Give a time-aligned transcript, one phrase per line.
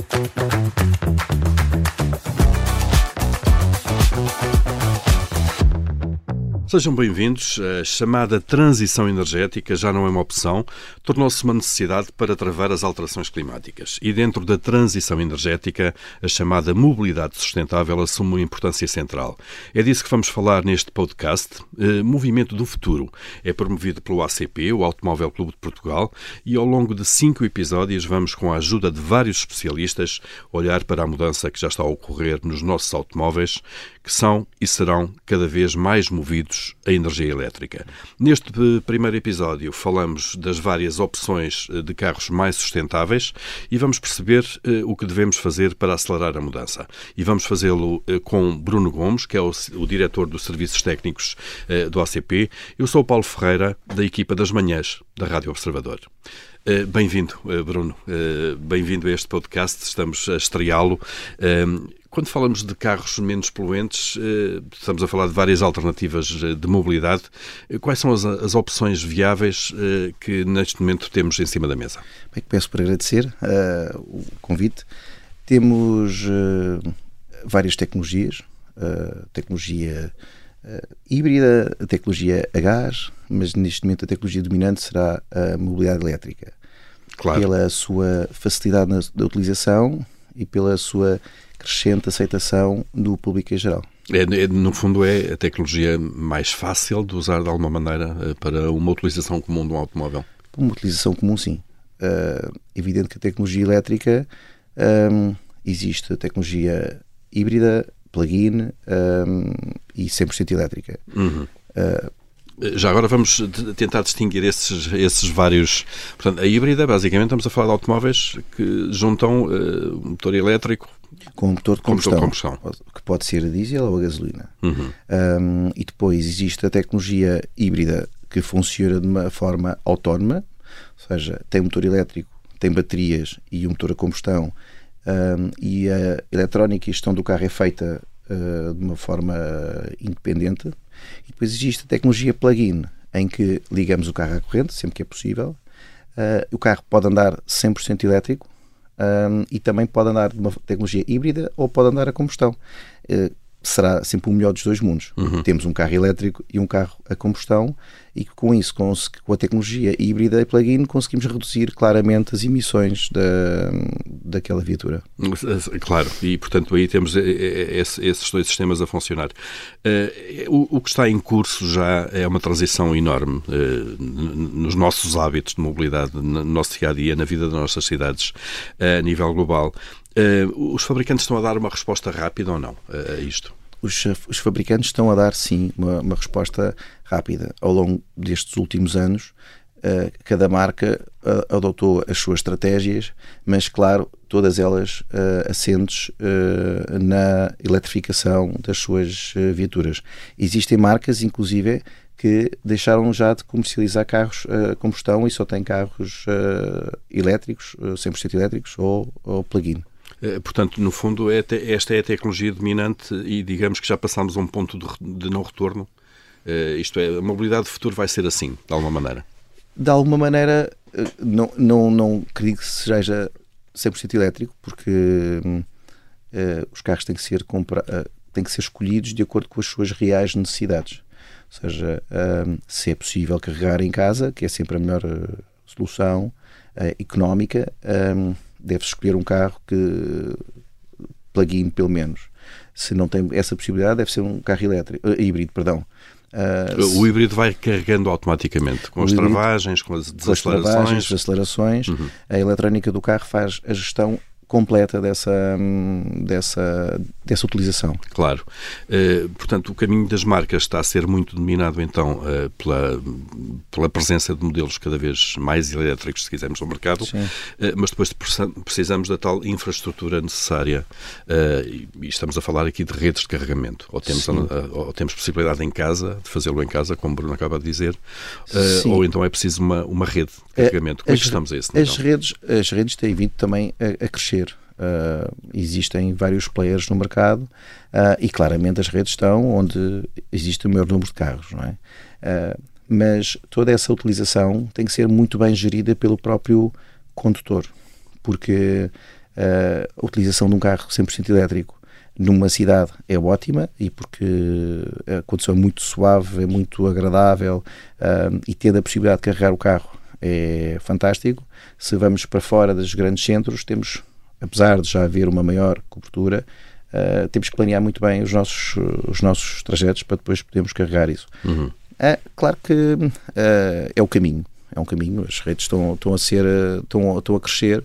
[0.00, 1.17] Thank you.
[6.70, 7.58] Sejam bem-vindos.
[7.80, 10.66] A chamada transição energética já não é uma opção,
[11.02, 13.98] tornou-se uma necessidade para travar as alterações climáticas.
[14.02, 19.38] E dentro da transição energética, a chamada mobilidade sustentável assume uma importância central.
[19.72, 21.56] É disso que vamos falar neste podcast.
[21.78, 23.10] Eh, Movimento do Futuro
[23.42, 26.12] é promovido pelo ACP, o Automóvel Clube de Portugal,
[26.44, 30.20] e ao longo de cinco episódios vamos, com a ajuda de vários especialistas,
[30.52, 33.62] olhar para a mudança que já está a ocorrer nos nossos automóveis,
[34.08, 37.86] que são e serão cada vez mais movidos a energia elétrica.
[38.18, 38.50] Neste
[38.86, 43.34] primeiro episódio falamos das várias opções eh, de carros mais sustentáveis
[43.70, 46.88] e vamos perceber eh, o que devemos fazer para acelerar a mudança.
[47.18, 51.36] E vamos fazê-lo eh, com Bruno Gomes, que é o, o diretor dos Serviços Técnicos
[51.90, 52.48] do ACP.
[52.78, 56.00] Eu sou o Paulo Ferreira, da equipa das manhãs da Rádio Observador.
[56.88, 57.34] Bem-vindo,
[57.64, 57.94] Bruno.
[58.58, 59.82] Bem-vindo a este podcast.
[59.84, 60.98] Estamos a estreá-lo.
[62.18, 66.66] Quando falamos de carros menos poluentes, eh, estamos a falar de várias alternativas eh, de
[66.66, 67.22] mobilidade.
[67.70, 69.72] Eh, quais são as, as opções viáveis
[70.18, 72.00] que neste momento temos em cima da mesa?
[72.34, 74.84] Bem, peço por agradecer uh, o convite.
[75.46, 76.92] Temos uh,
[77.44, 78.42] várias tecnologias,
[78.76, 80.12] uh, tecnologia
[81.08, 86.52] híbrida, a tecnologia a gás, mas neste momento a tecnologia dominante será a mobilidade elétrica.
[87.16, 87.40] Claro.
[87.40, 90.04] Pela sua facilidade na, da utilização
[90.38, 91.20] e pela sua
[91.58, 93.82] crescente aceitação do público em geral.
[94.12, 98.34] É, é, no fundo, é a tecnologia mais fácil de usar de alguma maneira eh,
[98.40, 100.24] para uma utilização comum de um automóvel?
[100.56, 101.60] Uma utilização comum, sim.
[102.00, 104.26] Uh, evidente que a tecnologia elétrica
[105.10, 107.00] um, existe a tecnologia
[107.32, 109.52] híbrida, plug-in um,
[109.94, 110.98] e 100% elétrica.
[111.14, 111.42] Uhum.
[111.42, 112.10] Uh,
[112.74, 113.42] já agora vamos
[113.76, 115.84] tentar distinguir esses, esses vários.
[116.16, 120.88] Portanto, a híbrida, basicamente, estamos a falar de automóveis que juntam uh, motor elétrico
[121.34, 122.58] com motor de combustão, combustão,
[122.94, 124.50] que pode ser a diesel ou a gasolina.
[124.62, 124.90] Uhum.
[125.08, 131.40] Um, e depois existe a tecnologia híbrida que funciona de uma forma autónoma, ou seja,
[131.48, 134.52] tem motor elétrico, tem baterias e um motor a combustão,
[135.06, 139.34] um, e a eletrónica e a gestão do carro é feita uh, de uma forma
[140.00, 140.70] independente.
[141.24, 145.02] E depois existe a tecnologia plug-in, em que ligamos o carro à corrente, sempre que
[145.02, 145.56] é possível.
[146.16, 148.48] Uh, o carro pode andar 100% elétrico,
[148.98, 152.54] um, e também pode andar de uma tecnologia híbrida ou pode andar a combustão.
[153.08, 153.32] Uh,
[153.68, 155.12] será sempre o melhor dos dois mundos.
[155.16, 155.42] Uhum.
[155.42, 157.74] Temos um carro elétrico e um carro a combustão
[158.18, 158.92] e com isso, com,
[159.32, 163.70] a tecnologia híbrida e plug-in, conseguimos reduzir claramente as emissões da,
[164.04, 165.04] daquela viatura.
[165.80, 169.28] Claro, e portanto aí temos esses dois sistemas a funcionar.
[169.84, 175.54] Eh, o que está em curso já é uma transição enorme eh, nos nossos hábitos
[175.54, 178.32] de mobilidade, no nosso dia a dia, na vida das nossas cidades,
[178.80, 179.72] a nível global.
[180.16, 183.57] Eh, os fabricantes estão a dar uma resposta rápida ou não a isto?
[183.80, 186.74] Os, os fabricantes estão a dar, sim, uma, uma resposta
[187.04, 187.54] rápida.
[187.60, 189.32] Ao longo destes últimos anos,
[189.78, 193.12] uh, cada marca uh, adotou as suas estratégias,
[193.46, 196.10] mas, claro, todas elas uh, assentes
[197.00, 200.02] na eletrificação das suas viaturas.
[200.38, 201.82] Existem marcas, inclusive,
[202.16, 206.26] que deixaram já de comercializar carros a combustão e só têm carros
[207.10, 209.82] elétricos, 100% elétricos ou, ou plug-in.
[210.22, 214.36] Eh, portanto, no fundo, é esta é a tecnologia dominante e digamos que já passamos
[214.36, 215.86] a um ponto de não retorno.
[216.44, 219.24] Eh, isto é, a mobilidade do futuro vai ser assim, de alguma maneira.
[219.76, 223.30] De alguma maneira, eh, não, não, não acredito que seja
[223.76, 229.14] 100% elétrico, porque uh, os carros têm que, ser compra uh, têm que ser escolhidos
[229.14, 231.02] de acordo com as suas reais necessidades.
[231.62, 235.02] Ou seja, uh, se é possível carregar em casa, que é sempre a melhor
[235.64, 236.32] solução
[236.98, 237.72] económica,
[238.58, 240.34] deve escolher um carro que
[241.32, 242.22] plug-in pelo menos.
[242.74, 245.84] Se não tem essa possibilidade, deve ser um carro elétrico, uh, híbrido, perdão.
[246.32, 250.64] Uh, o híbrido vai carregando automaticamente, com as híbrido, travagens, com as desacelerações.
[250.64, 251.88] Com as travagens, desacelerações.
[251.88, 252.10] Uhum.
[252.28, 255.30] A eletrónica do carro faz a gestão completa dessa,
[256.16, 257.94] dessa, dessa utilização.
[258.10, 258.42] Claro.
[258.88, 263.00] Uh, portanto, o caminho das marcas está a ser muito dominado, então, uh, pela,
[263.70, 267.08] pela presença de modelos cada vez mais elétricos, se quisermos, no mercado, uh,
[267.76, 268.12] mas depois
[268.64, 270.86] precisamos da tal infraestrutura necessária
[271.66, 273.86] e, e, estamos a falar aqui de redes de carregamento.
[273.92, 274.32] Ou temos, a,
[274.72, 277.94] ou temos possibilidade em casa, de fazê-lo em casa, como o Bruno acaba de dizer,
[278.86, 281.04] ou então é preciso uma, uma rede de carregamento.
[281.04, 281.78] Como é que estamos a esse?
[281.78, 284.37] As redes, as redes têm vindo também a, a crescer
[284.78, 290.70] Uh, existem vários players no mercado uh, e claramente as redes estão onde existe o
[290.70, 291.70] maior número de carros, não é?
[292.22, 296.72] Uh, mas toda essa utilização tem que ser muito bem gerida pelo próprio
[297.14, 297.66] condutor,
[298.22, 298.90] porque
[299.36, 301.78] a utilização de um carro 100% elétrico
[302.18, 304.24] numa cidade é ótima e porque
[305.06, 307.62] a condição é muito suave, é muito agradável
[308.46, 311.44] e tendo a possibilidade de carregar o carro é fantástico.
[311.78, 314.02] Se vamos para fora dos grandes centros, temos,
[314.40, 316.44] apesar de já haver uma maior cobertura,
[316.92, 318.76] uh, temos que planear muito bem os nossos,
[319.08, 321.26] os nossos trajetos para depois podermos carregar isso.
[321.44, 321.70] Uhum.
[321.98, 324.44] É, claro que uh, é o caminho,
[324.74, 326.44] é um caminho, as redes estão, estão a ser,
[326.82, 327.82] estão, estão a crescer,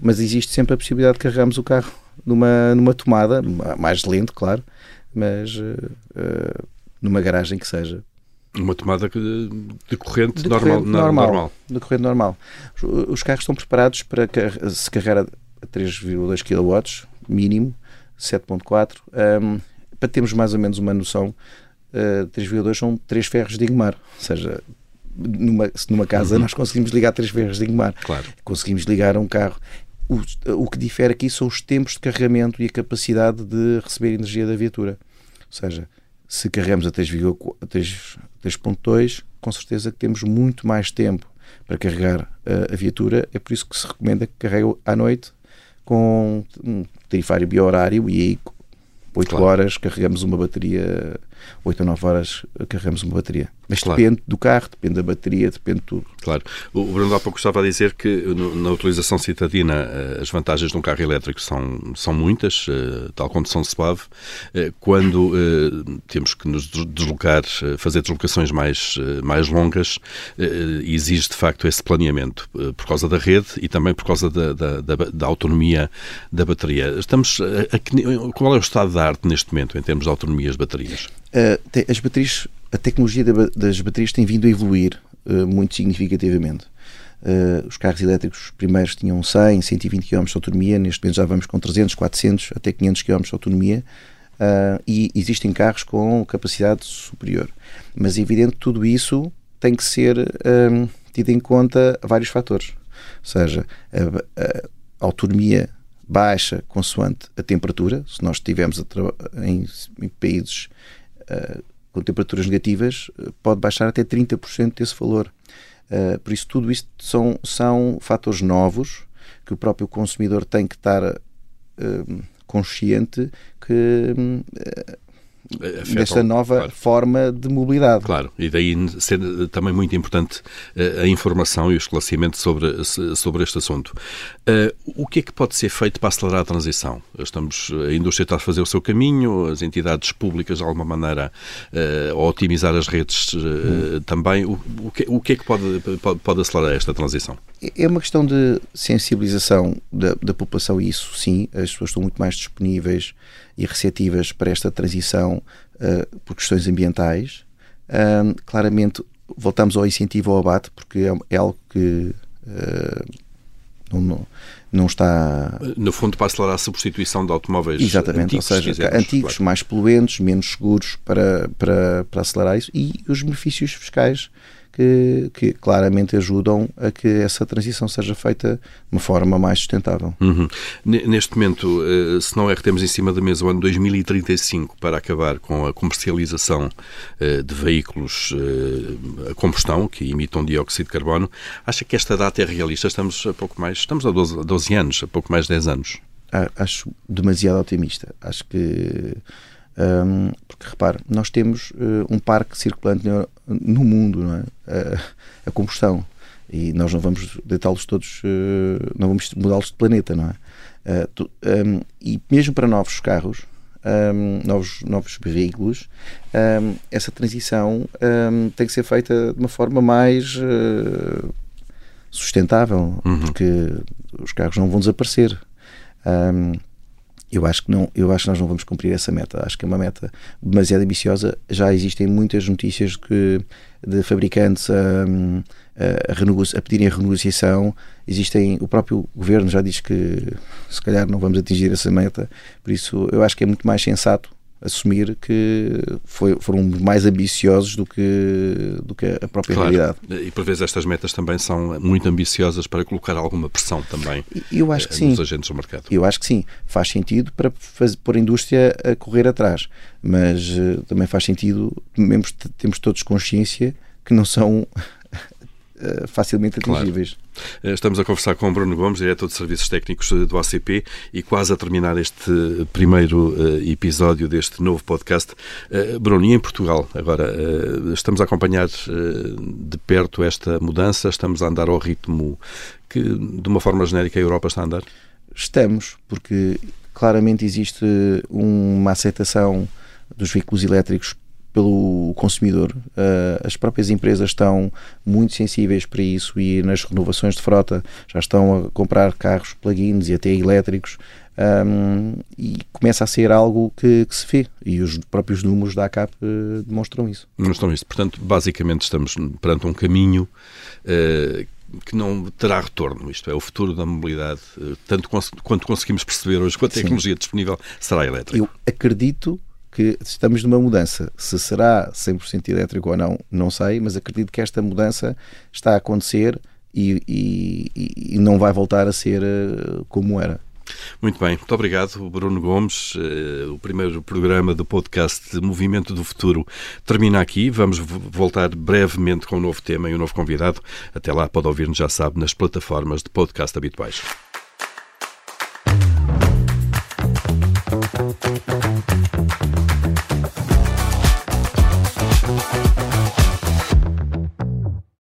[0.00, 1.92] mas existe sempre a possibilidade de carregarmos o carro
[2.24, 3.42] numa, numa tomada,
[3.76, 4.62] mais lento, claro,
[5.14, 6.68] mas uh,
[7.00, 8.02] numa garagem que seja.
[8.54, 11.52] Uma tomada de corrente, de normal, corrente normal, normal.
[11.68, 12.36] De corrente normal.
[13.08, 14.28] Os carros estão preparados para
[14.70, 15.26] se carregar
[15.66, 17.74] 3,2 kW, mínimo,
[18.18, 18.98] 7.4,
[19.42, 19.60] um,
[19.98, 21.34] para termos mais ou menos uma noção,
[21.92, 24.62] uh, 3,2 são 3 ferros de Ingmar, ou seja,
[25.16, 26.42] numa, numa casa uhum.
[26.42, 28.24] nós conseguimos ligar 3 ferros de Ingmar, claro.
[28.44, 29.56] conseguimos ligar um carro
[30.12, 30.20] o,
[30.64, 34.46] o que difere aqui são os tempos de carregamento e a capacidade de receber energia
[34.46, 34.98] da viatura.
[35.40, 35.88] Ou seja,
[36.28, 41.26] se carregamos a 3.2, com certeza que temos muito mais tempo
[41.66, 43.26] para carregar a, a viatura.
[43.32, 45.32] É por isso que se recomenda que carregue à noite
[45.84, 48.38] com um tarifário biorário e aí
[49.14, 49.44] 8 claro.
[49.44, 51.16] horas carregamos uma bateria,
[51.64, 53.48] 8 ou 9 horas carregamos uma bateria.
[53.72, 54.02] Mas claro.
[54.02, 56.04] depende do carro, depende da bateria, depende de tudo.
[56.20, 56.42] Claro.
[56.74, 58.22] O Bruno há pouco estava a dizer que
[58.56, 63.30] na utilização citadina eh, as vantagens de um carro elétrico são, são muitas, eh, tal
[63.30, 64.02] como são suave.
[64.52, 65.32] Eh, quando
[66.06, 67.44] temos que nos deslocar,
[67.78, 69.98] fazer deslocações mais, mais longas,
[70.84, 74.80] exige de facto esse planeamento por causa da rede e também por causa da, da,
[74.80, 75.90] da, da autonomia
[76.30, 76.94] da bateria.
[76.98, 80.50] Estamos a, a, qual é o estado da arte neste momento em termos de autonomia
[80.50, 81.08] de baterias?
[81.88, 83.22] As baterias a tecnologia
[83.54, 86.64] das baterias tem vindo a evoluir uh, muito significativamente.
[87.22, 91.46] Uh, os carros elétricos primeiros tinham 100, 120 km de autonomia, neste momento já vamos
[91.46, 93.84] com 300, 400, até 500 km de autonomia.
[94.34, 97.48] Uh, e existem carros com capacidade superior.
[97.94, 99.30] Mas é evidente que tudo isso
[99.60, 102.70] tem que ser um, tido em conta vários fatores.
[102.70, 104.64] Ou seja, a,
[104.98, 105.68] a autonomia
[106.08, 108.02] baixa consoante a temperatura.
[108.08, 108.84] Se nós estivermos
[109.44, 109.66] em,
[110.00, 110.68] em países
[111.92, 115.32] com temperaturas negativas, eh, pode baixar até 30% desse valor.
[115.90, 119.04] Uh, por isso, tudo isto são, são fatores novos
[119.44, 123.30] que o próprio consumidor tem que estar uh, consciente
[123.60, 124.14] que
[125.56, 126.72] Afetam, desta nova claro.
[126.72, 128.04] forma de mobilidade.
[128.04, 129.18] Claro, e daí ser
[129.50, 130.42] também muito importante
[130.76, 133.92] eh, a informação e o esclarecimento sobre, sobre este assunto.
[134.48, 137.02] Uh, o que é que pode ser feito para acelerar a transição?
[137.18, 141.32] Estamos, a indústria está a fazer o seu caminho, as entidades públicas, de alguma maneira,
[142.10, 144.00] a otimizar as redes hum.
[144.04, 144.44] também.
[144.44, 147.38] O, o, que, o que é que pode, pode, pode acelerar esta transição?
[147.76, 152.18] É uma questão de sensibilização da, da população, e isso sim, as pessoas estão muito
[152.18, 153.14] mais disponíveis
[153.56, 155.41] e receptivas para esta transição
[155.76, 157.44] uh, por questões ambientais.
[157.88, 159.02] Uh, claramente,
[159.36, 162.14] voltamos ao incentivo ao abate, porque é, é algo que
[162.46, 163.20] uh,
[163.92, 164.26] não,
[164.72, 165.58] não, está.
[165.76, 169.44] No fundo, para acelerar a substituição de automóveis Exatamente, antigos, ou seja, antigos, claro.
[169.44, 174.30] mais poluentes, menos seguros para, para, para acelerar isso e os benefícios fiscais
[174.72, 178.60] que, que, claramente ajudam a que essa transição seja feita de
[178.90, 180.14] uma forma mais sustentável.
[180.18, 180.48] Uhum.
[180.84, 184.76] Neste momento, eh, se não é que temos em cima da mesa o ano 2035
[184.80, 186.70] para acabar com a comercialização
[187.20, 191.30] eh, de veículos eh, a combustão que emitam dióxido de carbono,
[191.66, 192.88] acha que esta data é realista?
[192.88, 195.98] Estamos a pouco mais, estamos a 12, 12 anos, a pouco mais de 10 anos.
[196.56, 198.14] Acho demasiado otimista.
[198.22, 199.14] Acho que
[199.76, 201.72] um, porque repare, nós temos
[202.08, 203.04] um parque circulante
[203.60, 204.40] no, mundo, não é?
[204.40, 205.00] Uh,
[205.46, 206.04] a combustão.
[206.50, 211.06] E nós não vamos deitá-los todos, uh, não vamos mudá-los de planeta, não é?
[211.14, 213.42] Tu, um, e mesmo para novos carros,
[213.84, 215.88] um, novos, novos veículos,
[216.90, 217.88] essa transição
[218.56, 220.36] tem que ser feita de uma forma mais
[222.10, 223.20] sustentável, uhum.
[223.20, 223.72] porque
[224.20, 225.38] os carros não vão desaparecer.
[227.32, 229.42] Eu acho que não, eu acho que nós não vamos cumprir essa meta.
[229.44, 230.12] Acho que é uma meta
[230.42, 231.36] demasiado ambiciosa.
[231.48, 233.40] Já existem muitas notícias que
[233.86, 237.74] de fabricantes a, a, a, a pedirem a renegociação.
[238.06, 240.36] Existem, o próprio governo já diz que
[240.68, 242.28] se calhar não vamos atingir essa meta.
[242.62, 244.28] Por isso, eu acho que é muito mais sensato
[244.62, 249.70] assumir que foi, foram mais ambiciosos do que, do que a própria claro.
[249.70, 249.98] realidade.
[250.26, 254.72] E por vezes estas metas também são muito ambiciosas para colocar alguma pressão também eu
[254.72, 255.08] acho que eh, sim.
[255.10, 255.84] nos agentes do mercado.
[255.90, 256.44] Eu acho que sim.
[256.66, 259.68] Faz sentido para fazer, pôr a indústria a correr atrás,
[260.02, 262.24] mas uh, também faz sentido, mesmo
[262.58, 264.66] temos todos consciência que não são
[265.82, 267.16] uh, facilmente atingíveis.
[267.60, 267.74] Claro.
[267.74, 271.56] Estamos a conversar com Bruno Gomes, diretor de Serviços Técnicos do ACP, e quase a
[271.56, 272.30] terminar este
[272.72, 275.32] primeiro uh, episódio deste novo podcast.
[275.70, 277.32] Uh, Bruno, e em Portugal, agora,
[277.92, 282.38] estamos a acompanhar de perto esta mudança, estamos a andar ao ritmo
[282.88, 284.82] que, de uma forma genérica, a Europa está a andar?
[285.34, 286.60] Estamos, porque
[286.92, 287.84] claramente existe
[288.28, 289.66] uma aceitação
[290.14, 291.14] dos veículos elétricos
[291.52, 292.72] pelo consumidor.
[292.88, 294.72] Uh, as próprias empresas estão
[295.04, 300.08] muito sensíveis para isso e nas renovações de frota já estão a comprar carros plug-ins
[300.08, 300.96] e até elétricos.
[301.38, 305.86] Um, e começa a ser algo que, que, se vê e os próprios números da
[305.86, 307.26] ACAP uh, demonstram isso.
[307.38, 307.86] Demonstram isso.
[307.86, 310.28] Portanto, basicamente estamos perante um caminho
[310.84, 311.46] uh,
[311.86, 313.10] que não terá retorno.
[313.10, 314.42] Isto é, o futuro da mobilidade,
[314.86, 315.08] tanto
[315.42, 317.18] quanto conseguimos perceber hoje com a tecnologia Sim.
[317.18, 318.36] disponível, será elétrica.
[318.36, 319.40] Eu acredito
[319.72, 321.10] que estamos numa mudança.
[321.16, 325.16] Se será 100% elétrico ou não, não sei, mas acredito que esta mudança
[325.50, 326.38] está a acontecer
[326.74, 330.38] e, e, e não vai voltar a ser uh, como era.
[331.00, 332.94] Muito bem, muito obrigado, Bruno Gomes.
[332.94, 336.46] Uh, o primeiro programa do podcast Movimento do Futuro
[336.84, 337.50] termina aqui.
[337.50, 340.60] Vamos voltar brevemente com um novo tema e um novo convidado.
[340.94, 344.02] Até lá, pode ouvir-nos, já sabe, nas plataformas de podcast habituais.
[348.20, 349.71] You.